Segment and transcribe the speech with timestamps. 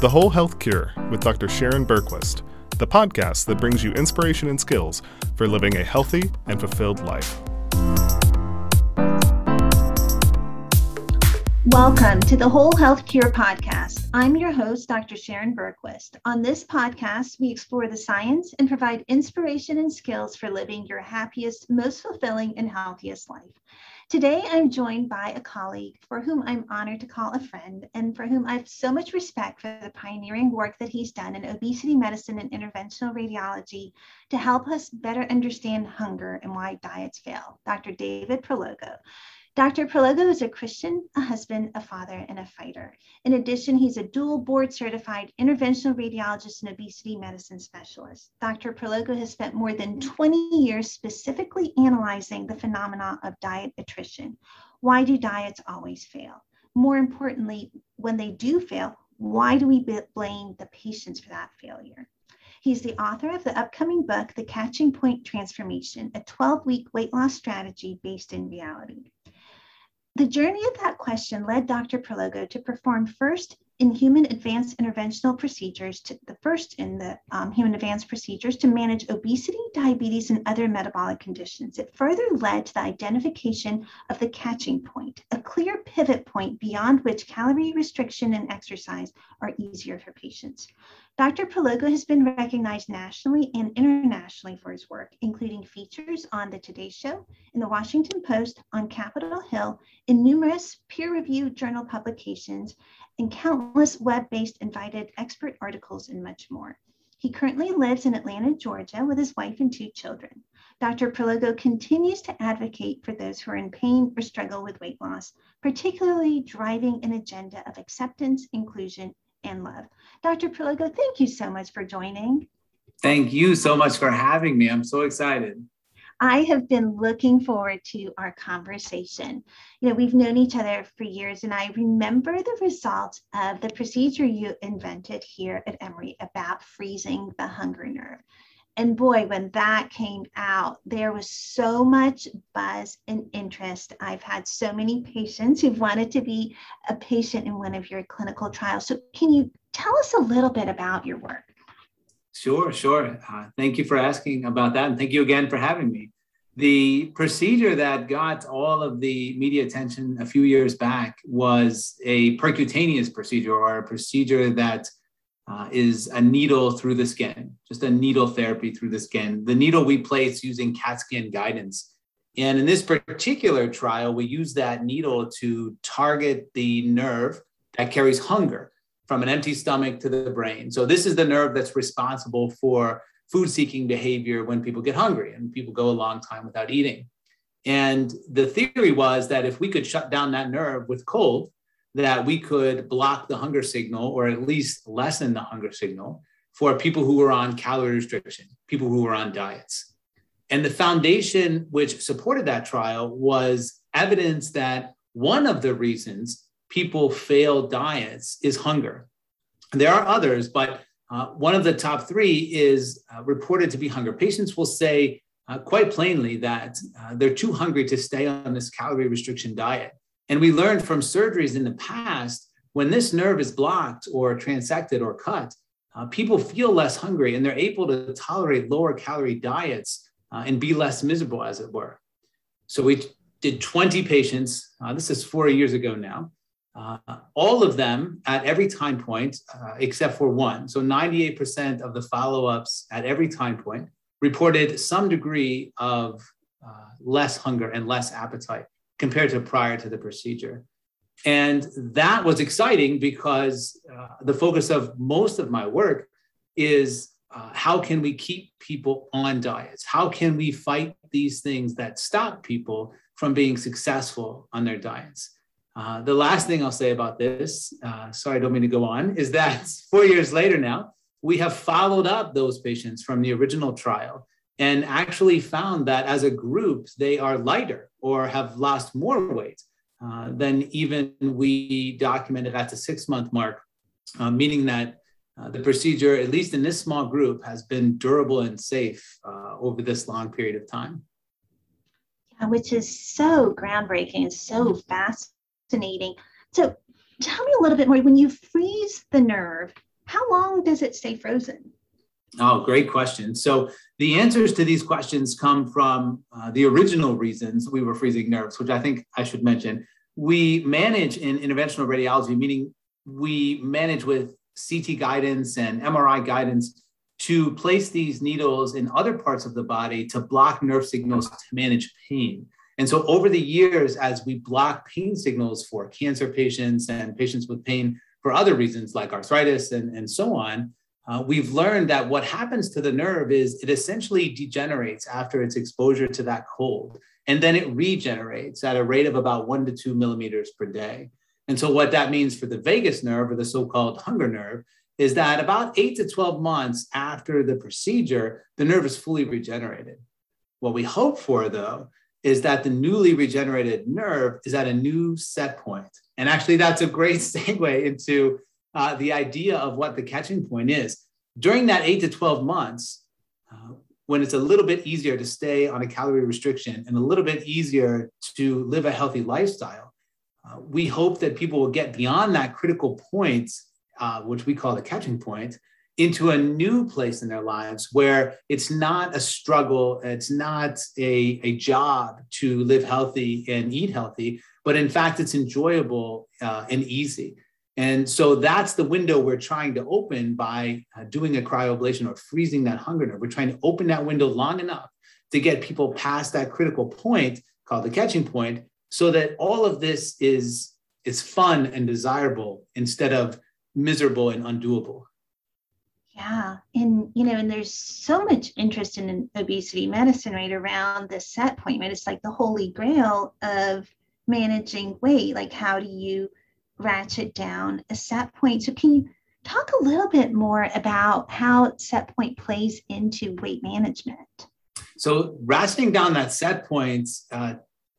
[0.00, 1.48] The Whole Health Cure with Dr.
[1.48, 2.42] Sharon Bergquist,
[2.78, 5.02] the podcast that brings you inspiration and skills
[5.34, 7.40] for living a healthy and fulfilled life.
[11.66, 14.08] Welcome to the Whole Health Cure podcast.
[14.14, 15.16] I'm your host, Dr.
[15.16, 16.14] Sharon Bergquist.
[16.24, 21.00] On this podcast, we explore the science and provide inspiration and skills for living your
[21.00, 23.50] happiest, most fulfilling, and healthiest life.
[24.08, 28.16] Today, I'm joined by a colleague for whom I'm honored to call a friend and
[28.16, 31.44] for whom I have so much respect for the pioneering work that he's done in
[31.44, 33.92] obesity medicine and interventional radiology
[34.30, 37.92] to help us better understand hunger and why diets fail, Dr.
[37.92, 38.96] David Prologo.
[39.58, 39.88] Dr.
[39.88, 42.96] Prologo is a Christian, a husband, a father, and a fighter.
[43.24, 48.30] In addition, he's a dual board certified interventional radiologist and obesity medicine specialist.
[48.40, 48.72] Dr.
[48.72, 54.36] Prologo has spent more than 20 years specifically analyzing the phenomena of diet attrition.
[54.78, 56.44] Why do diets always fail?
[56.76, 62.08] More importantly, when they do fail, why do we blame the patients for that failure?
[62.60, 67.12] He's the author of the upcoming book, The Catching Point Transformation, a 12 week weight
[67.12, 69.10] loss strategy based in reality.
[70.18, 72.00] The journey of that question led Dr.
[72.00, 77.52] Prologo to perform first in human advanced interventional procedures, to the first in the um,
[77.52, 81.78] human advanced procedures to manage obesity, diabetes, and other metabolic conditions.
[81.78, 87.04] It further led to the identification of the catching point, a clear pivot point beyond
[87.04, 90.66] which calorie restriction and exercise are easier for patients.
[91.18, 91.46] Dr.
[91.46, 96.90] Prologo has been recognized nationally and internationally for his work, including features on The Today
[96.90, 102.76] Show, in the Washington Post, on Capitol Hill, in numerous peer reviewed journal publications,
[103.18, 106.78] and countless web based invited expert articles, and much more.
[107.18, 110.44] He currently lives in Atlanta, Georgia, with his wife and two children.
[110.80, 111.10] Dr.
[111.10, 115.32] Prologo continues to advocate for those who are in pain or struggle with weight loss,
[115.62, 119.12] particularly driving an agenda of acceptance, inclusion,
[119.44, 119.84] and love.
[120.22, 120.48] Dr.
[120.48, 122.48] Prologo, thank you so much for joining.
[123.02, 124.68] Thank you so much for having me.
[124.68, 125.64] I'm so excited.
[126.20, 129.44] I have been looking forward to our conversation.
[129.80, 133.70] You know, we've known each other for years, and I remember the results of the
[133.70, 138.18] procedure you invented here at Emory about freezing the hunger nerve.
[138.78, 143.92] And boy, when that came out, there was so much buzz and interest.
[144.00, 146.56] I've had so many patients who've wanted to be
[146.88, 148.86] a patient in one of your clinical trials.
[148.86, 151.42] So, can you tell us a little bit about your work?
[152.32, 153.18] Sure, sure.
[153.28, 154.90] Uh, thank you for asking about that.
[154.90, 156.10] And thank you again for having me.
[156.54, 162.36] The procedure that got all of the media attention a few years back was a
[162.36, 164.88] percutaneous procedure or a procedure that
[165.48, 169.44] uh, is a needle through the skin, just a needle therapy through the skin.
[169.44, 171.94] The needle we place using CAT scan guidance.
[172.36, 177.40] And in this particular trial, we use that needle to target the nerve
[177.76, 178.72] that carries hunger
[179.06, 180.70] from an empty stomach to the brain.
[180.70, 185.32] So this is the nerve that's responsible for food seeking behavior when people get hungry
[185.32, 187.08] and people go a long time without eating.
[187.64, 191.50] And the theory was that if we could shut down that nerve with cold,
[191.94, 196.22] that we could block the hunger signal or at least lessen the hunger signal
[196.52, 199.94] for people who were on calorie restriction, people who were on diets.
[200.50, 207.10] And the foundation which supported that trial was evidence that one of the reasons people
[207.10, 209.06] fail diets is hunger.
[209.72, 213.88] There are others, but uh, one of the top three is uh, reported to be
[213.88, 214.12] hunger.
[214.12, 218.68] Patients will say uh, quite plainly that uh, they're too hungry to stay on this
[218.68, 219.92] calorie restriction diet.
[220.28, 225.02] And we learned from surgeries in the past when this nerve is blocked or transected
[225.02, 225.54] or cut,
[225.94, 230.60] uh, people feel less hungry and they're able to tolerate lower calorie diets uh, and
[230.60, 231.98] be less miserable, as it were.
[232.66, 233.02] So we
[233.40, 234.74] did 20 patients.
[234.94, 236.30] this is four years ago now.
[236.74, 236.98] Uh,
[237.34, 240.68] all of them at every time point, uh, except for one.
[240.68, 243.88] So 98% of the follow ups at every time point
[244.20, 246.22] reported some degree of
[246.64, 248.66] uh, less hunger and less appetite
[248.98, 250.64] compared to prior to the procedure.
[251.24, 256.08] And that was exciting because uh, the focus of most of my work
[256.56, 259.84] is uh, how can we keep people on diets?
[259.84, 265.38] How can we fight these things that stop people from being successful on their diets?
[265.76, 268.84] Uh, the last thing I'll say about this, uh, sorry, I don't mean to go
[268.84, 273.32] on, is that four years later now, we have followed up those patients from the
[273.32, 274.26] original trial
[274.58, 279.62] and actually found that as a group, they are lighter or have lost more weight
[280.04, 283.60] uh, than even we documented at the six month mark,
[284.18, 284.98] uh, meaning that
[285.40, 289.18] uh, the procedure, at least in this small group, has been durable and safe
[289.60, 291.02] over this long period of time.
[292.40, 296.14] Yeah, which is so groundbreaking and so fascinating.
[296.52, 296.76] So
[297.20, 298.00] tell me a little bit more.
[298.00, 299.72] When you freeze the nerve,
[300.06, 301.72] how long does it stay frozen?
[302.38, 303.34] Oh, great question.
[303.34, 308.28] So the answers to these questions come from uh, the original reasons we were freezing
[308.30, 309.86] nerves, which I think I should mention.
[310.14, 312.74] We manage in interventional radiology, meaning
[313.06, 314.36] we manage with
[314.68, 316.82] CT guidance and MRI guidance
[317.20, 321.36] to place these needles in other parts of the body to block nerve signals to
[321.52, 322.46] manage pain.
[322.78, 327.48] And so over the years, as we block pain signals for cancer patients and patients
[327.48, 330.72] with pain for other reasons like arthritis and, and so on,
[331.08, 335.56] uh, we've learned that what happens to the nerve is it essentially degenerates after its
[335.56, 339.72] exposure to that cold, and then it regenerates at a rate of about one to
[339.72, 341.10] two millimeters per day.
[341.48, 344.64] And so, what that means for the vagus nerve or the so called hunger nerve
[344.98, 349.96] is that about eight to 12 months after the procedure, the nerve is fully regenerated.
[350.60, 351.88] What we hope for, though,
[352.22, 355.88] is that the newly regenerated nerve is at a new set point.
[356.18, 358.40] And actually, that's a great segue into
[358.74, 360.98] uh, the idea of what the catching point is.
[361.38, 363.04] During that eight to 12 months,
[363.52, 363.74] uh,
[364.06, 367.24] when it's a little bit easier to stay on a calorie restriction and a little
[367.24, 369.92] bit easier to live a healthy lifestyle,
[370.48, 373.50] uh, we hope that people will get beyond that critical point,
[374.00, 375.58] uh, which we call the catching point,
[375.98, 381.40] into a new place in their lives where it's not a struggle, it's not a,
[381.42, 386.84] a job to live healthy and eat healthy, but in fact, it's enjoyable uh, and
[386.84, 387.36] easy.
[387.78, 392.16] And so that's the window we're trying to open by uh, doing a cryoablation or
[392.16, 393.20] freezing that hunger nerve.
[393.20, 394.90] We're trying to open that window long enough
[395.30, 399.80] to get people past that critical point called the catching point so that all of
[399.80, 400.72] this is,
[401.04, 403.38] is fun and desirable instead of
[403.76, 405.04] miserable and undoable.
[406.16, 406.56] Yeah.
[406.74, 411.56] And, you know, and there's so much interest in obesity medicine right around the set
[411.58, 411.92] point, right?
[411.92, 413.86] It's like the holy grail of
[414.26, 415.36] managing weight.
[415.36, 416.28] Like, how do you
[416.78, 418.62] ratchet down a set point.
[418.62, 419.08] So, can you
[419.44, 424.18] talk a little bit more about how set point plays into weight management?
[424.96, 427.54] So, ratcheting down that set point, uh,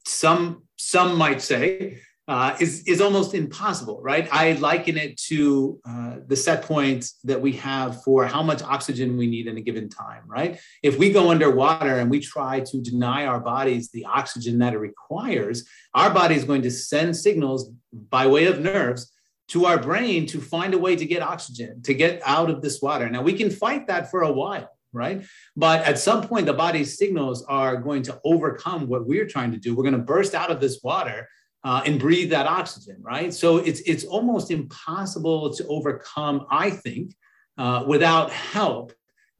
[0.06, 2.00] some some might say
[2.30, 4.30] uh, is, is almost impossible, right?
[4.32, 9.18] I liken it to uh, the set point that we have for how much oxygen
[9.18, 10.60] we need in a given time, right?
[10.84, 14.78] If we go underwater and we try to deny our bodies the oxygen that it
[14.78, 19.12] requires, our body is going to send signals by way of nerves
[19.48, 22.80] to our brain to find a way to get oxygen, to get out of this
[22.80, 23.10] water.
[23.10, 25.24] Now, we can fight that for a while right?
[25.56, 29.58] But at some point, the body's signals are going to overcome what we're trying to
[29.60, 29.76] do.
[29.76, 31.28] We're going to burst out of this water
[31.64, 33.34] uh, and breathe that oxygen, right?
[33.34, 37.16] So it's it's almost impossible to overcome, I think,
[37.58, 38.94] uh, without help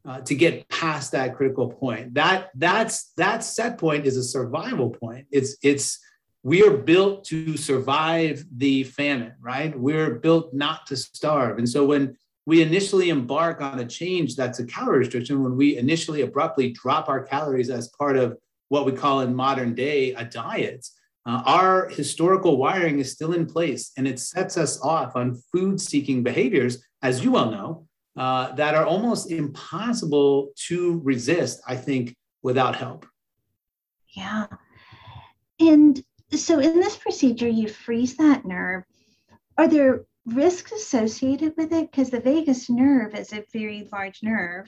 [0.06, 2.14] uh, to get past that critical point.
[2.16, 5.28] That that's that set point is a survival point.
[5.32, 6.00] It's it's
[6.44, 9.78] we are built to survive the famine, right?
[9.78, 14.60] We're built not to starve, and so when we initially embark on a change that's
[14.60, 18.38] a calorie restriction, when we initially abruptly drop our calories as part of
[18.70, 20.88] what we call in modern day a diet,
[21.30, 25.80] uh, our historical wiring is still in place and it sets us off on food
[25.80, 27.86] seeking behaviors, as you well know,
[28.18, 33.06] uh, that are almost impossible to resist, I think, without help.
[34.08, 34.48] Yeah.
[35.60, 38.84] And so in this procedure, you freeze that nerve.
[39.56, 41.92] Are there risks associated with it?
[41.92, 44.68] Because the vagus nerve is a very large nerve.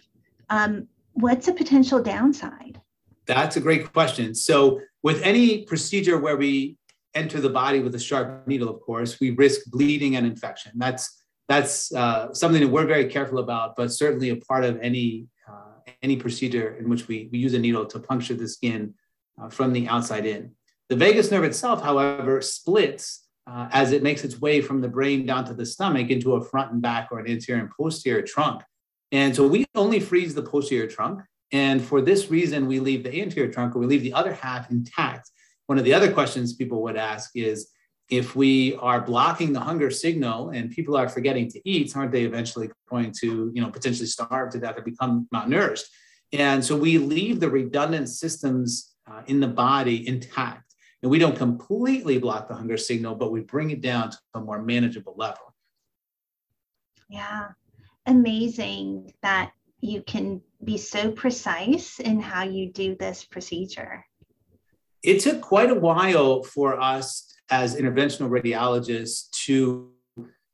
[0.52, 2.80] Um, what's a potential downside?
[3.28, 4.34] That's a great question.
[4.36, 6.78] So, with any procedure where we
[7.14, 10.74] enter the body with a sharp needle, of course, we risk bleeding and infection.
[10.76, 15.28] That's that's uh, something that we're very careful about, but certainly a part of any
[15.50, 18.94] uh, any procedure in which we, we use a needle to puncture the skin
[19.42, 20.52] uh, from the outside in.
[20.90, 25.26] The vagus nerve itself, however, splits uh, as it makes its way from the brain
[25.26, 28.62] down to the stomach into a front and back or an anterior and posterior trunk.
[29.12, 31.22] And so we only freeze the posterior trunk.
[31.52, 34.72] And for this reason, we leave the anterior trunk or we leave the other half
[34.72, 35.30] intact.
[35.68, 37.72] One of the other questions people would ask is
[38.10, 42.24] if we are blocking the hunger signal and people are forgetting to eat, aren't they
[42.24, 45.86] eventually going to, you know, potentially starve to death or become malnourished?
[46.34, 50.76] And so we leave the redundant systems uh, in the body intact.
[51.02, 54.42] And we don't completely block the hunger signal, but we bring it down to a
[54.42, 55.54] more manageable level.
[57.10, 57.50] Yeah.
[58.06, 64.06] Amazing that you can be so precise in how you do this procedure?
[65.04, 69.90] It took quite a while for us as interventional radiologists to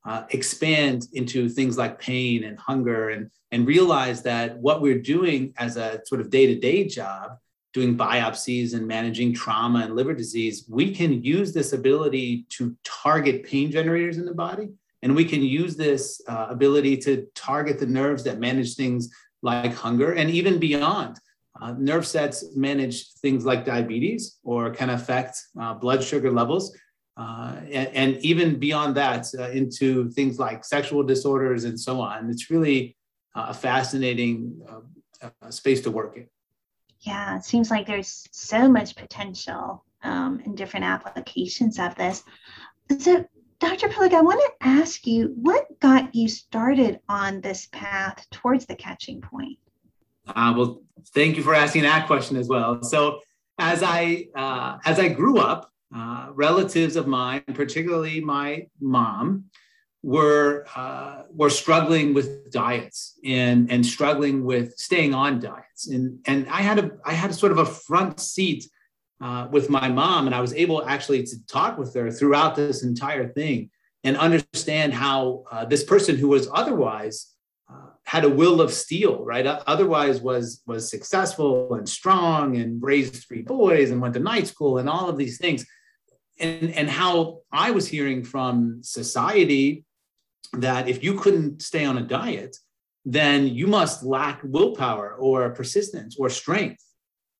[0.06, 5.52] uh, expand into things like pain and hunger and, and realize that what we're doing
[5.58, 7.32] as a sort of day to day job,
[7.74, 13.44] doing biopsies and managing trauma and liver disease, we can use this ability to target
[13.44, 14.70] pain generators in the body
[15.02, 19.10] And we can use this uh, ability to target the nerves that manage things
[19.42, 21.18] like hunger and even beyond.
[21.60, 26.76] Uh, nerve sets manage things like diabetes or can affect uh, blood sugar levels.
[27.16, 32.30] Uh, and, and, even beyond that, uh, into things like sexual disorders and so on.
[32.30, 32.96] It's really
[33.34, 34.62] uh, a fascinating
[35.50, 36.28] space to work in.
[37.00, 42.22] Yeah, it seems like there's so much potential um, in different applications of this.
[42.98, 43.24] So,
[43.60, 43.88] Dr.
[43.88, 48.76] Prologo, I want to ask you what got you started on this path towards the
[48.76, 49.58] catching point?
[50.28, 52.82] Uh, well, thank you for asking that question as well.
[52.82, 53.20] So,
[53.58, 59.46] as I uh, as I grew up, uh, relatives of mine, particularly my mom,
[60.02, 66.48] were uh, were struggling with diets and and struggling with staying on diets, and and
[66.48, 68.68] I had a I had sort of a front seat
[69.20, 72.82] uh, with my mom, and I was able actually to talk with her throughout this
[72.82, 73.70] entire thing
[74.04, 77.34] and understand how uh, this person who was otherwise
[77.70, 79.44] uh, had a will of steel, right?
[79.44, 84.78] Otherwise was was successful and strong and raised three boys and went to night school
[84.78, 85.66] and all of these things,
[86.38, 89.84] and and how I was hearing from society
[90.52, 92.56] that if you couldn't stay on a diet,
[93.04, 96.82] then you must lack willpower or persistence or strength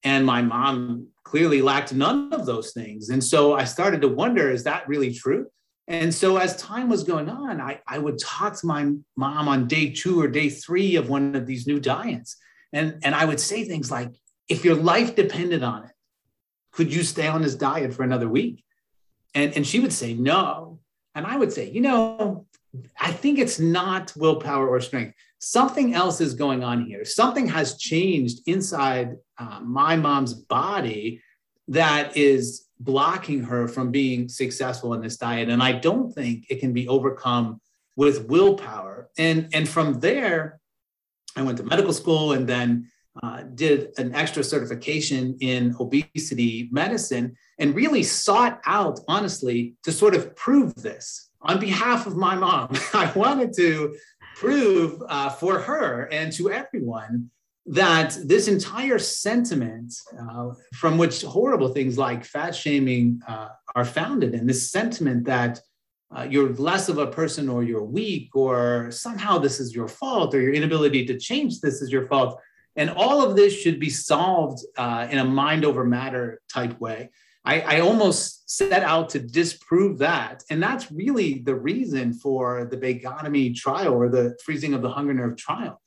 [0.04, 3.10] and my mom clearly lacked none of those things.
[3.10, 5.46] And so I started to wonder is that really true?
[5.86, 9.66] And so as time was going on, I, I would talk to my mom on
[9.66, 12.36] day two or day three of one of these new diets.
[12.72, 14.12] And, and I would say things like,
[14.48, 15.90] if your life depended on it,
[16.72, 18.64] could you stay on this diet for another week?
[19.34, 20.78] And, and she would say, no.
[21.14, 22.46] And I would say, you know,
[23.00, 27.04] I think it's not willpower or strength something else is going on here.
[27.04, 31.22] Something has changed inside uh, my mom's body
[31.68, 35.48] that is blocking her from being successful in this diet.
[35.48, 37.60] And I don't think it can be overcome
[37.96, 39.10] with willpower.
[39.18, 40.60] And, and from there,
[41.36, 42.88] I went to medical school and then
[43.22, 50.14] uh, did an extra certification in obesity medicine and really sought out, honestly, to sort
[50.14, 52.70] of prove this on behalf of my mom.
[52.94, 53.96] I wanted to
[54.38, 57.28] prove uh, for her and to everyone
[57.66, 64.34] that this entire sentiment uh, from which horrible things like fat shaming uh, are founded
[64.34, 65.60] and this sentiment that
[66.16, 70.32] uh, you're less of a person or you're weak or somehow this is your fault
[70.34, 72.40] or your inability to change this is your fault.
[72.76, 77.10] And all of this should be solved uh, in a mind over matter type way
[77.48, 80.44] I, I, almost set out to disprove that.
[80.50, 85.14] And that's really the reason for the vagotomy trial or the freezing of the hunger
[85.14, 85.80] nerve trial.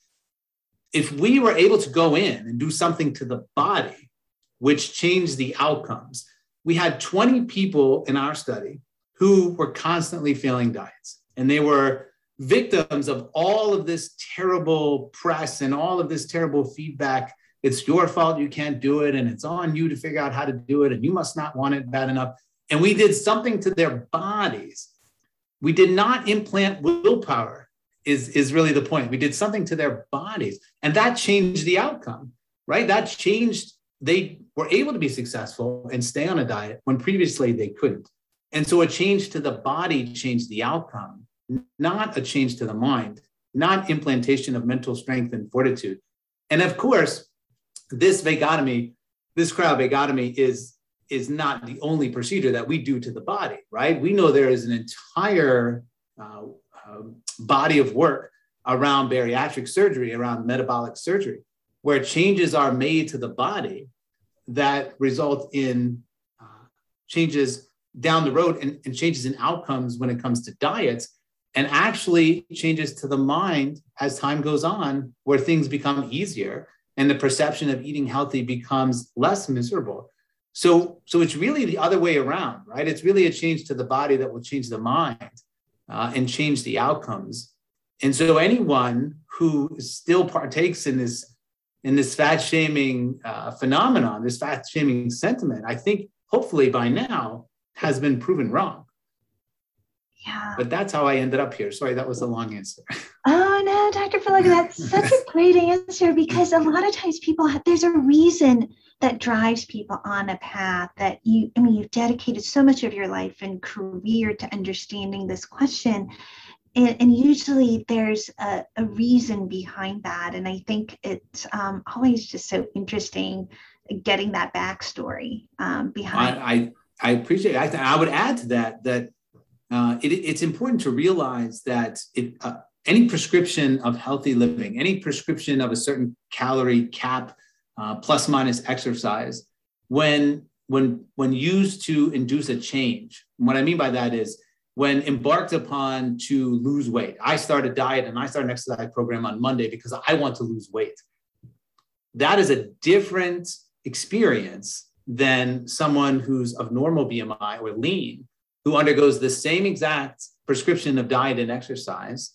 [0.91, 4.09] If we were able to go in and do something to the body,
[4.57, 6.25] which changed the outcomes,
[6.63, 8.81] we had 20 people in our study
[9.17, 11.21] who were constantly failing diets.
[11.37, 12.07] And they were
[12.39, 18.07] victims of all of this terrible press and all of this terrible feedback it's your
[18.07, 20.83] fault you can't do it and it's on you to figure out how to do
[20.83, 22.35] it and you must not want it bad enough.
[22.69, 24.89] And we did something to their bodies.
[25.61, 27.69] We did not implant willpower
[28.03, 29.11] is is really the point.
[29.11, 32.33] We did something to their bodies and that changed the outcome
[32.71, 32.87] right?
[32.87, 37.51] That changed they were able to be successful and stay on a diet when previously
[37.51, 38.09] they couldn't.
[38.53, 41.27] And so a change to the body changed the outcome
[41.77, 43.19] not a change to the mind
[43.53, 45.99] not implantation of mental strength and fortitude.
[46.49, 47.25] And of course
[47.91, 48.93] this vagotomy,
[49.35, 50.75] this cryovagotomy is
[51.09, 53.99] is not the only procedure that we do to the body, right?
[53.99, 55.83] We know there is an entire
[56.17, 56.43] uh,
[56.73, 57.01] uh,
[57.37, 58.31] body of work
[58.65, 61.41] around bariatric surgery, around metabolic surgery,
[61.81, 63.89] where changes are made to the body
[64.47, 66.01] that result in
[66.39, 66.65] uh,
[67.07, 67.69] changes
[67.99, 71.09] down the road and, and changes in outcomes when it comes to diets
[71.55, 76.69] and actually changes to the mind as time goes on where things become easier
[77.01, 80.11] and the perception of eating healthy becomes less miserable.
[80.53, 82.87] So, so it's really the other way around, right?
[82.87, 85.31] It's really a change to the body that will change the mind
[85.89, 87.55] uh, and change the outcomes.
[88.03, 91.35] And so, anyone who still partakes in this
[91.83, 97.47] in this fat shaming uh, phenomenon, this fat shaming sentiment, I think hopefully by now
[97.77, 98.80] has been proven wrong.
[100.25, 100.53] Yeah.
[100.57, 101.71] But that's how I ended up here.
[101.71, 102.83] Sorry, that was a long answer.
[103.27, 104.17] Oh no, Dr.
[104.17, 107.91] Prologo, that's such a great answer because a lot of times people have, there's a
[107.91, 112.83] reason that drives people on a path that you, I mean, you've dedicated so much
[112.83, 116.09] of your life and career to understanding this question.
[116.75, 120.33] And, and usually there's a, a, reason behind that.
[120.33, 123.49] And I think it's um, always just so interesting
[124.01, 126.39] getting that backstory um, behind.
[126.39, 127.75] I, I, I appreciate it.
[127.75, 129.09] I, I would add to that that
[129.71, 131.99] uh, it, it's important to realize that
[132.41, 137.37] uh, any prescription of healthy living, any prescription of a certain calorie cap,
[137.77, 139.47] uh, plus minus exercise,
[139.87, 144.41] when when when used to induce a change, what I mean by that is
[144.75, 147.17] when embarked upon to lose weight.
[147.21, 150.35] I start a diet and I start an exercise program on Monday because I want
[150.37, 150.99] to lose weight.
[152.15, 153.49] That is a different
[153.85, 158.27] experience than someone who's of normal BMI or lean,
[158.65, 162.33] who undergoes the same exact prescription of diet and exercise,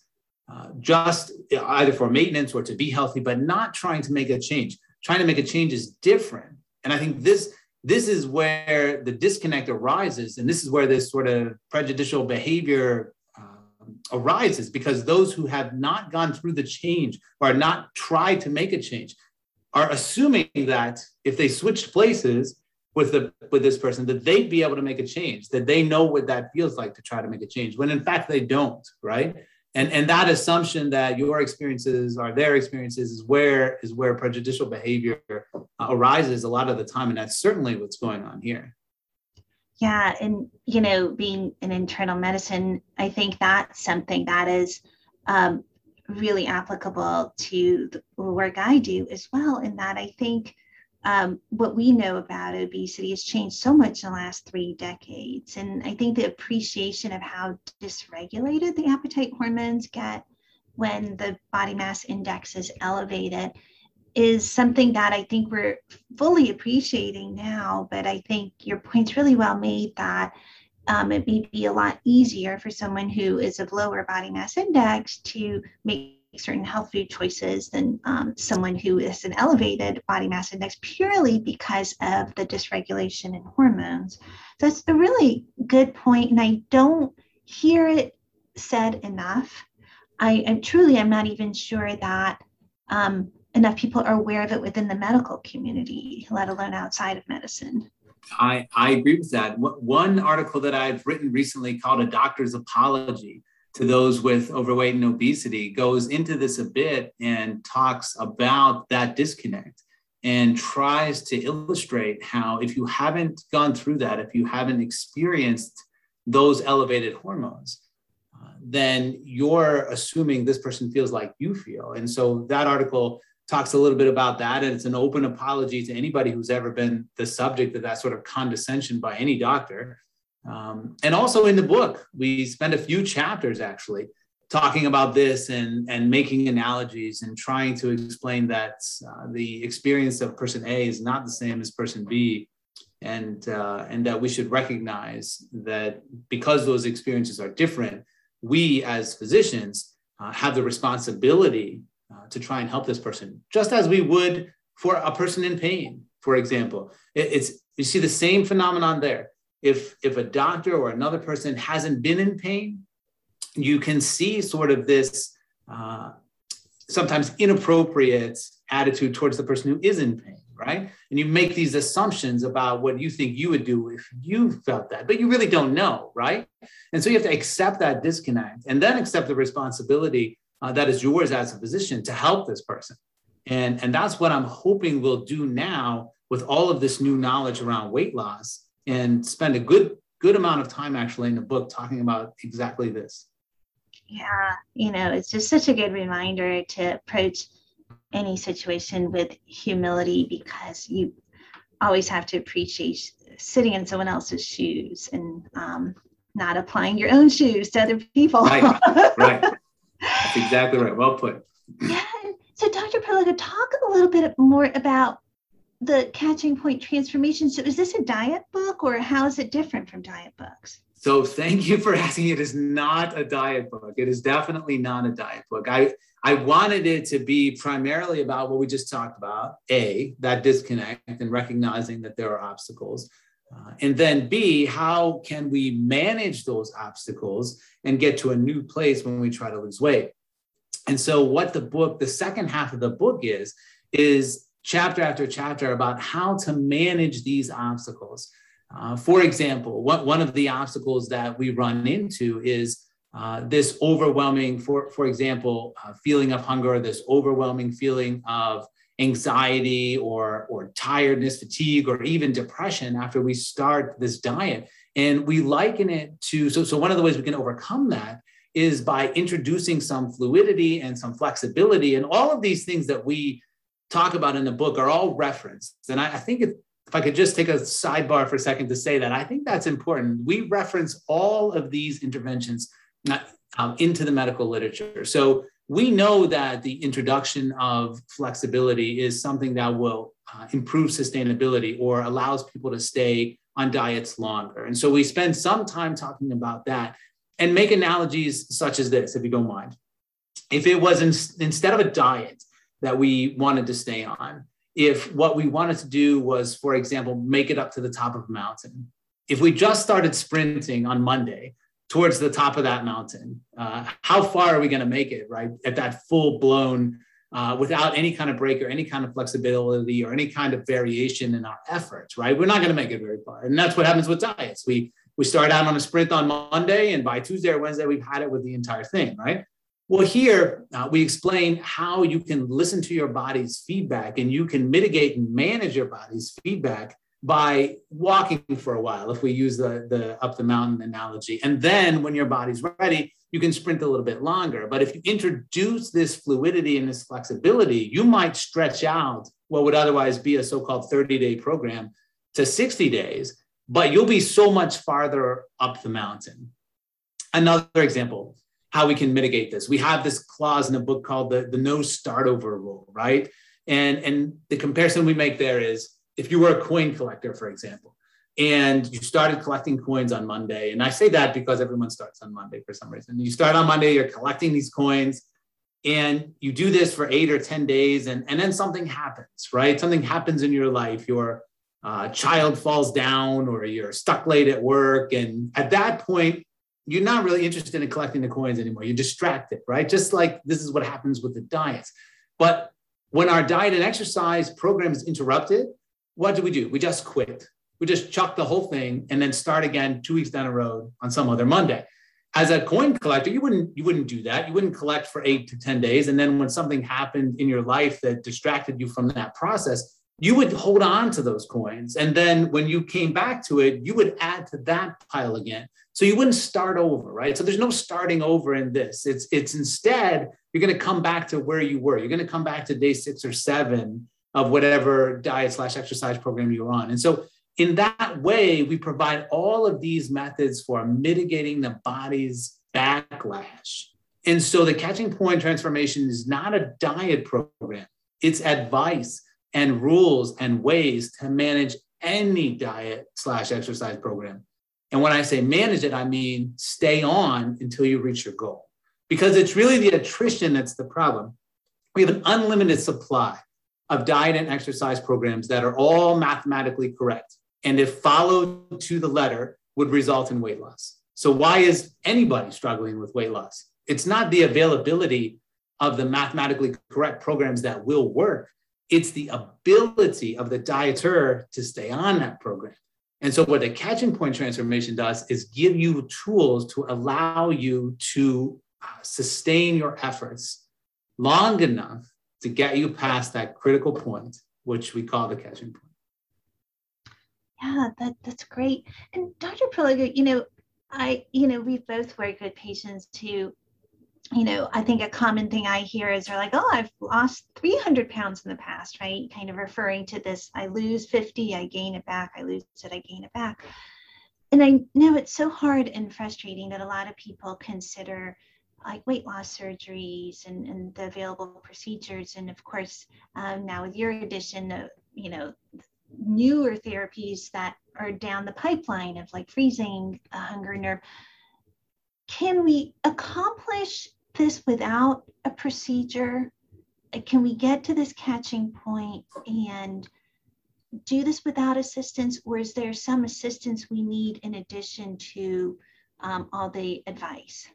[0.52, 4.38] uh, just either for maintenance or to be healthy, but not trying to make a
[4.38, 4.78] change.
[5.04, 6.56] Trying to make a change is different.
[6.84, 7.52] And I think this
[7.84, 13.14] this is where the disconnect arises, and this is where this sort of prejudicial behavior
[13.38, 18.50] um, arises because those who have not gone through the change or not tried to
[18.50, 19.14] make a change
[19.72, 22.60] are assuming that if they switched places
[22.96, 25.82] with the with this person that they'd be able to make a change that they
[25.84, 28.40] know what that feels like to try to make a change when in fact they
[28.40, 29.36] don't right
[29.74, 34.66] and and that assumption that your experiences are their experiences is where is where prejudicial
[34.66, 35.22] behavior
[35.54, 38.74] uh, arises a lot of the time and that's certainly what's going on here
[39.76, 44.80] yeah and you know being an internal medicine i think that's something that is
[45.28, 45.64] um,
[46.08, 49.58] really applicable to the work I do as well.
[49.58, 50.54] In that I think
[51.06, 55.56] um, what we know about obesity has changed so much in the last three decades.
[55.56, 60.24] And I think the appreciation of how dysregulated the appetite hormones get
[60.74, 63.52] when the body mass index is elevated
[64.16, 65.78] is something that I think we're
[66.16, 67.86] fully appreciating now.
[67.88, 70.32] But I think your point's really well made that
[70.88, 74.56] um, it may be a lot easier for someone who is of lower body mass
[74.56, 80.28] index to make certain health food choices than um, someone who is an elevated body
[80.28, 84.18] mass index purely because of the dysregulation in hormones.
[84.60, 87.12] So that's a really good point, and I don't
[87.44, 88.16] hear it
[88.56, 89.64] said enough.
[90.18, 92.42] I, I truly am not even sure that
[92.88, 97.28] um, enough people are aware of it within the medical community, let alone outside of
[97.28, 97.90] medicine.
[98.38, 99.58] I, I agree with that.
[99.58, 103.42] One article that I've written recently called A Doctor's Apology
[103.76, 109.16] to those with overweight and obesity goes into this a bit and talks about that
[109.16, 109.82] disconnect
[110.24, 115.78] and tries to illustrate how if you haven't gone through that, if you haven't experienced
[116.26, 117.82] those elevated hormones,
[118.34, 121.92] uh, then you're assuming this person feels like you feel.
[121.92, 124.64] And so that article talks a little bit about that.
[124.64, 128.14] And it's an open apology to anybody who's ever been the subject of that sort
[128.14, 129.98] of condescension by any doctor.
[130.50, 134.06] Um, and also in the book, we spend a few chapters actually
[134.48, 138.74] talking about this and, and making analogies and trying to explain that
[139.06, 142.48] uh, the experience of person A is not the same as person B.
[143.02, 148.04] And, uh, and that we should recognize that because those experiences are different,
[148.40, 151.82] we as physicians uh, have the responsibility
[152.12, 155.58] uh, to try and help this person, just as we would for a person in
[155.58, 156.92] pain, for example.
[157.14, 159.30] It, it's you see the same phenomenon there.
[159.66, 162.86] If if a doctor or another person hasn't been in pain,
[163.54, 165.36] you can see sort of this
[165.70, 166.12] uh,
[166.88, 168.38] sometimes inappropriate
[168.70, 170.90] attitude towards the person who is in pain, right?
[171.10, 174.90] And you make these assumptions about what you think you would do if you felt
[174.90, 176.46] that, but you really don't know, right?
[176.92, 180.88] And so you have to accept that disconnect and then accept the responsibility uh, that
[180.88, 182.96] is yours as a physician to help this person.
[183.46, 187.60] And, and that's what I'm hoping we'll do now with all of this new knowledge
[187.60, 191.68] around weight loss and spend a good good amount of time actually in the book
[191.68, 193.26] talking about exactly this.
[194.08, 197.46] Yeah, you know, it's just such a good reminder to approach
[198.12, 201.12] any situation with humility because you
[201.80, 205.94] always have to appreciate sitting in someone else's shoes and um,
[206.34, 208.42] not applying your own shoes to other people.
[208.42, 208.62] Right,
[209.18, 209.40] right.
[210.00, 210.96] That's exactly right.
[210.96, 211.44] Well put.
[211.80, 212.02] Yeah.
[212.54, 213.00] So, Dr.
[213.00, 215.18] Prologo, talk a little bit more about
[215.80, 217.50] the Catching Point Transformation.
[217.50, 220.80] So, is this a diet book, or how is it different from diet books?
[220.94, 222.28] So, thank you for asking.
[222.28, 223.94] It is not a diet book.
[223.96, 225.68] It is definitely not a diet book.
[225.68, 230.42] I I wanted it to be primarily about what we just talked about: a that
[230.42, 233.10] disconnect and recognizing that there are obstacles.
[233.54, 238.62] Uh, and then B, how can we manage those obstacles and get to a new
[238.64, 240.10] place when we try to lose weight?
[240.88, 243.54] And so, what the book, the second half of the book is,
[243.92, 248.30] is chapter after chapter about how to manage these obstacles.
[248.76, 252.82] Uh, for example, what, one of the obstacles that we run into is
[253.14, 258.66] uh, this overwhelming, for, for example, uh, feeling of hunger, this overwhelming feeling of
[258.98, 264.68] anxiety or, or tiredness, fatigue, or even depression after we start this diet.
[264.96, 268.20] And we liken it to so, so one of the ways we can overcome that
[268.52, 271.94] is by introducing some fluidity and some flexibility.
[271.94, 273.42] And all of these things that we
[273.90, 275.76] talk about in the book are all referenced.
[275.88, 276.50] And I, I think if,
[276.86, 279.44] if I could just take a sidebar for a second to say that, I think
[279.44, 280.24] that's important.
[280.24, 282.70] We reference all of these interventions
[283.58, 285.04] um, into the medical literature.
[285.04, 291.76] So we know that the introduction of flexibility is something that will uh, improve sustainability
[291.80, 294.66] or allows people to stay on diets longer.
[294.66, 296.96] And so we spend some time talking about that
[297.38, 299.76] and make analogies such as this, if you don't mind.
[300.50, 301.08] If it was in,
[301.44, 302.42] instead of a diet
[302.86, 304.44] that we wanted to stay on,
[304.76, 308.14] if what we wanted to do was, for example, make it up to the top
[308.14, 308.92] of a mountain,
[309.28, 311.56] if we just started sprinting on Monday
[311.88, 315.26] towards the top of that mountain, uh, how far are we going to make it,
[315.28, 315.50] right?
[315.64, 317.00] At that full blown,
[317.32, 320.64] uh, without any kind of break or any kind of flexibility or any kind of
[320.64, 322.38] variation in our efforts, right?
[322.38, 323.44] We're not going to make it very far.
[323.44, 324.64] And that's what happens with diets.
[324.64, 328.06] We we start out on a sprint on Monday, and by Tuesday or Wednesday, we've
[328.06, 329.44] had it with the entire thing, right?
[329.88, 334.46] Well, here uh, we explain how you can listen to your body's feedback and you
[334.46, 339.56] can mitigate and manage your body's feedback by walking for a while, if we use
[339.56, 341.40] the, the up the mountain analogy.
[341.42, 344.66] And then when your body's ready, you can sprint a little bit longer.
[344.68, 349.74] But if you introduce this fluidity and this flexibility, you might stretch out what would
[349.74, 351.90] otherwise be a so called 30 day program
[352.34, 356.52] to 60 days but you'll be so much farther up the mountain.
[357.32, 358.36] Another example,
[358.76, 359.68] how we can mitigate this.
[359.68, 363.28] We have this clause in the book called the, the no start over rule, right?
[363.66, 367.48] And, and the comparison we make there is if you were a coin collector, for
[367.48, 367.96] example,
[368.36, 372.34] and you started collecting coins on Monday, and I say that because everyone starts on
[372.34, 373.18] Monday for some reason.
[373.18, 375.22] You start on Monday, you're collecting these coins,
[375.86, 379.80] and you do this for eight or 10 days, and, and then something happens, right?
[379.80, 381.08] Something happens in your life.
[381.08, 381.42] You're
[381.82, 385.12] uh, child falls down or you're stuck late at work.
[385.12, 386.44] And at that point,
[386.86, 388.84] you're not really interested in collecting the coins anymore.
[388.84, 389.88] You're distracted, right?
[389.88, 391.92] Just like this is what happens with the diets.
[392.38, 392.70] But
[393.10, 395.66] when our diet and exercise program is interrupted,
[396.14, 396.68] what do we do?
[396.68, 397.48] We just quit.
[397.80, 400.92] We just chuck the whole thing and then start again two weeks down the road
[401.02, 401.84] on some other Monday.
[402.34, 404.46] As a coin collector, you wouldn't you wouldn't do that.
[404.46, 407.62] You wouldn't collect for eight to ten days, and then when something happened in your
[407.62, 411.96] life that distracted you from that process, you would hold on to those coins.
[411.96, 415.68] And then when you came back to it, you would add to that pile again.
[415.92, 417.36] So you wouldn't start over, right?
[417.36, 419.06] So there's no starting over in this.
[419.06, 421.98] It's it's instead you're going to come back to where you were.
[421.98, 426.18] You're going to come back to day six or seven of whatever diet slash exercise
[426.18, 426.90] program you're on.
[426.90, 427.24] And so
[427.56, 433.86] in that way, we provide all of these methods for mitigating the body's backlash.
[434.26, 437.86] And so the catching point transformation is not a diet program.
[438.20, 439.22] It's advice
[439.56, 444.44] and rules and ways to manage any diet slash exercise program.
[444.92, 448.68] And when I say manage it, I mean stay on until you reach your goal.
[449.08, 451.38] Because it's really the attrition that's the problem.
[451.94, 453.38] We have an unlimited supply
[453.88, 457.36] of diet and exercise programs that are all mathematically correct.
[457.64, 460.98] And if followed to the letter, would result in weight loss.
[461.14, 463.66] So, why is anybody struggling with weight loss?
[463.86, 465.38] It's not the availability
[465.80, 468.50] of the mathematically correct programs that will work.
[468.88, 472.74] It's the ability of the dieter to stay on that program.
[473.20, 477.96] And so, what the catching point transformation does is give you tools to allow you
[478.12, 480.66] to uh, sustain your efforts
[481.18, 482.06] long enough
[482.42, 485.82] to get you past that critical point, which we call the catching point.
[487.62, 488.86] Yeah, that, that's great.
[489.14, 489.64] And Dr.
[489.72, 490.44] Prologo, you know,
[490.90, 493.52] I, you know, we've both worked with patients who
[494.32, 497.46] you know, I think a common thing I hear is they're like, oh, I've lost
[497.56, 499.30] 300 pounds in the past, right?
[499.32, 502.92] Kind of referring to this I lose 50, I gain it back, I lose it,
[502.92, 503.64] I gain it back.
[504.52, 508.36] And I know it's so hard and frustrating that a lot of people consider
[508.84, 512.36] like weight loss surgeries and, and the available procedures.
[512.36, 515.52] And of course, um, now with your addition of, you know,
[516.18, 521.00] newer therapies that are down the pipeline of like freezing a hunger nerve
[522.28, 523.45] can we accomplish
[524.66, 526.50] without a procedure?
[527.24, 530.08] Can we get to this catching point and
[531.04, 535.78] do this without assistance, or is there some assistance we need in addition to
[536.20, 537.68] um, all the advice?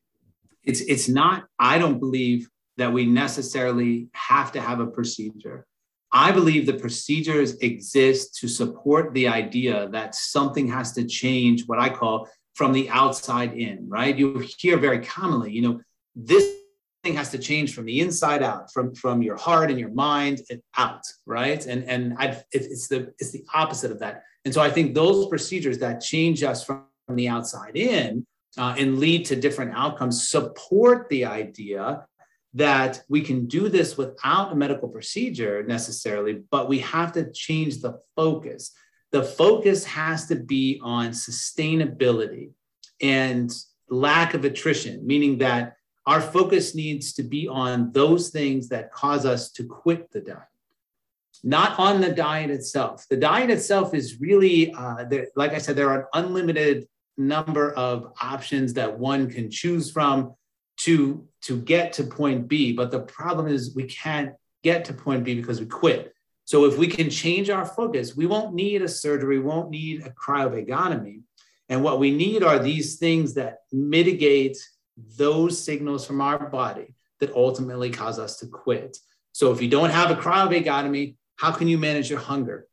[0.64, 1.46] It's it's not.
[1.60, 5.66] I don't believe that we necessarily have to have a procedure.
[6.14, 11.68] I believe the procedures exist to support the idea that something has to change.
[11.68, 13.88] What I call from the outside in.
[13.88, 14.18] Right?
[14.18, 15.82] You hear very commonly, you know,
[16.16, 16.61] this
[17.04, 20.62] has to change from the inside out, from from your heart and your mind and
[20.78, 21.66] out, right?
[21.66, 24.24] And and I, it's the it's the opposite of that.
[24.46, 28.26] And so I think those procedures that change us from the outside in
[28.58, 32.06] uh, and lead to different outcomes support the idea
[32.54, 37.80] that we can do this without a medical procedure necessarily, but we have to change
[37.80, 38.74] the focus.
[39.12, 42.52] The focus has to be on sustainability
[43.02, 43.52] and
[43.90, 49.26] lack of attrition, meaning that our focus needs to be on those things that cause
[49.26, 50.40] us to quit the diet,
[51.44, 53.06] not on the diet itself.
[53.10, 56.88] The diet itself is really, uh, like I said, there are an unlimited
[57.18, 60.34] number of options that one can choose from
[60.78, 62.74] to to get to point B.
[62.74, 64.34] But the problem is we can't
[64.64, 66.14] get to point B because we quit.
[66.46, 70.02] So if we can change our focus, we won't need a surgery, we won't need
[70.06, 71.22] a cryovagotomy.
[71.70, 74.58] And what we need are these things that mitigate
[74.98, 78.98] those signals from our body that ultimately cause us to quit.
[79.32, 82.68] So if you don't have a cryovagotomy, how can you manage your hunger?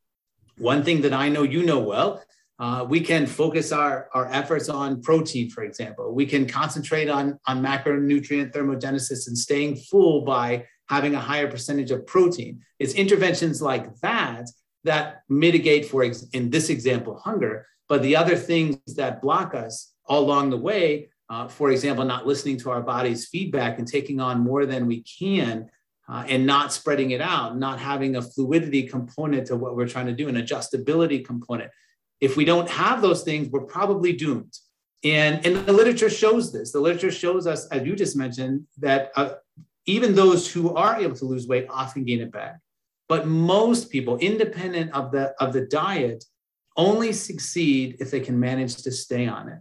[0.56, 2.22] One thing that I know you know well
[2.58, 6.12] uh, we can focus our, our efforts on protein, for example.
[6.12, 11.92] We can concentrate on, on macronutrient thermogenesis and staying full by having a higher percentage
[11.92, 12.60] of protein.
[12.80, 14.48] It's interventions like that
[14.84, 17.66] that mitigate, for ex- in this example, hunger.
[17.88, 22.58] But the other things that block us along the way, uh, for example, not listening
[22.58, 25.68] to our body's feedback and taking on more than we can
[26.08, 30.06] uh, and not spreading it out, not having a fluidity component to what we're trying
[30.06, 31.70] to do, an adjustability component
[32.20, 34.56] if we don't have those things, we're probably doomed.
[35.04, 36.72] And, and the literature shows this.
[36.72, 39.34] The literature shows us, as you just mentioned, that uh,
[39.86, 42.58] even those who are able to lose weight often gain it back.
[43.08, 46.24] But most people, independent of the, of the diet,
[46.76, 49.60] only succeed if they can manage to stay on it.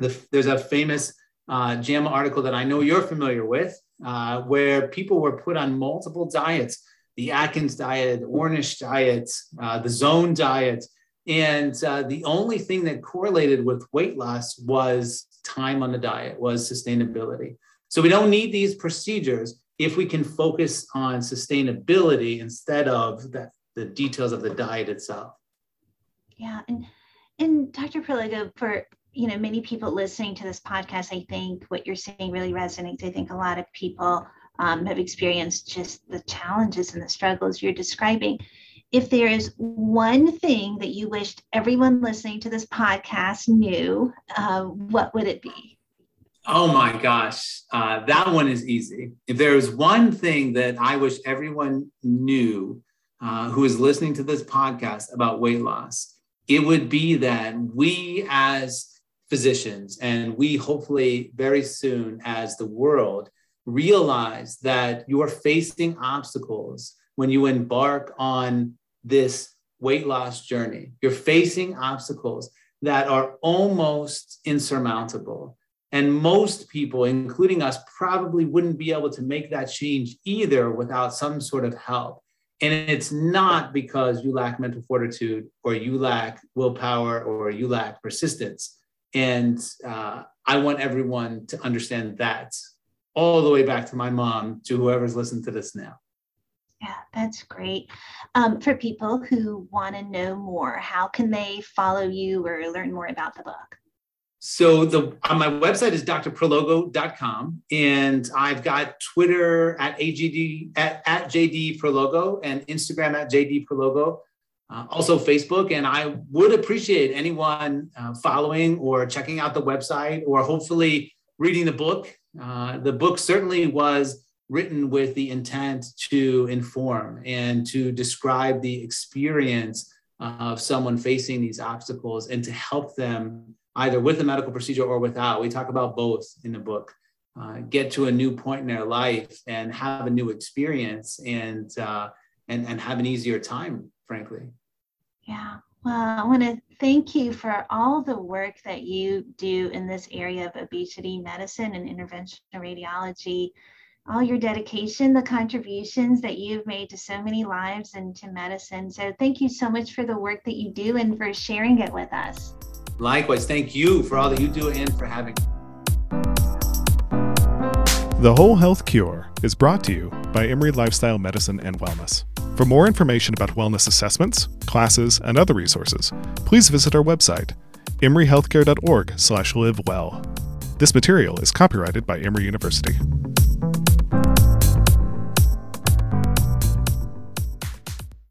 [0.00, 1.14] The, there's a famous
[1.48, 5.78] uh, JAMA article that I know you're familiar with, uh, where people were put on
[5.78, 6.82] multiple diets
[7.16, 9.28] the Atkins diet, the Ornish diet,
[9.60, 10.84] uh, the zone diet,
[11.26, 16.40] and uh, the only thing that correlated with weight loss was time on the diet,
[16.40, 17.56] was sustainability.
[17.88, 23.50] So we don't need these procedures if we can focus on sustainability instead of the,
[23.76, 25.34] the details of the diet itself.
[26.36, 26.86] Yeah, and
[27.38, 28.02] and Dr.
[28.02, 32.30] Prologo, for you know many people listening to this podcast, I think what you're saying
[32.30, 33.04] really resonates.
[33.04, 34.26] I think a lot of people
[34.58, 38.38] um, have experienced just the challenges and the struggles you're describing
[38.92, 44.62] if there is one thing that you wished everyone listening to this podcast knew, uh,
[44.64, 45.78] what would it be?
[46.46, 49.12] Oh my gosh, uh, that one is easy.
[49.26, 52.82] If there is one thing that I wish everyone knew
[53.20, 56.16] uh, who is listening to this podcast about weight loss,
[56.48, 58.99] it would be that we as
[59.30, 63.30] physicians and we hopefully very soon as the world
[63.64, 70.92] realize that you are facing obstacles when you embark on this weight loss journey.
[71.00, 72.50] You're facing obstacles
[72.82, 75.56] that are almost insurmountable.
[75.92, 81.14] And most people, including us, probably wouldn't be able to make that change either without
[81.14, 82.22] some sort of help.
[82.62, 88.02] And it's not because you lack mental fortitude or you lack willpower or you lack
[88.02, 88.79] persistence.
[89.14, 92.54] And uh, I want everyone to understand that
[93.14, 95.96] all the way back to my mom, to whoever's listening to this now.
[96.80, 97.90] Yeah, that's great.
[98.34, 102.92] Um, for people who want to know more, how can they follow you or learn
[102.92, 103.76] more about the book?
[104.42, 111.24] So the on my website is drprologo.com and I've got Twitter at AGD at, at
[111.26, 114.20] JD Prologo and Instagram at JD Prologo.
[114.70, 120.22] Uh, also Facebook, and I would appreciate anyone uh, following or checking out the website
[120.26, 122.16] or hopefully reading the book.
[122.40, 128.84] Uh, the book certainly was written with the intent to inform and to describe the
[128.84, 134.84] experience of someone facing these obstacles and to help them either with a medical procedure
[134.84, 135.40] or without.
[135.40, 136.94] We talk about both in the book.
[137.40, 141.70] Uh, get to a new point in their life and have a new experience and
[141.78, 142.08] uh,
[142.48, 144.48] and and have an easier time, frankly.
[145.30, 145.58] Yeah.
[145.84, 150.08] Well, I want to thank you for all the work that you do in this
[150.10, 153.52] area of obesity medicine and interventional radiology
[154.08, 158.90] all your dedication, the contributions that you've made to so many lives and to medicine.
[158.90, 161.92] So thank you so much for the work that you do and for sharing it
[161.92, 162.54] with us.
[162.98, 165.42] Likewise, thank you for all that you do and for having me.
[168.20, 172.24] The Whole Health Cure is brought to you by Emory Lifestyle Medicine and Wellness.
[172.60, 176.12] For more information about wellness assessments, classes, and other resources,
[176.44, 177.52] please visit our website,
[178.02, 180.78] emoryhealthcare.org/livewell.
[180.78, 182.98] This material is copyrighted by Emory University.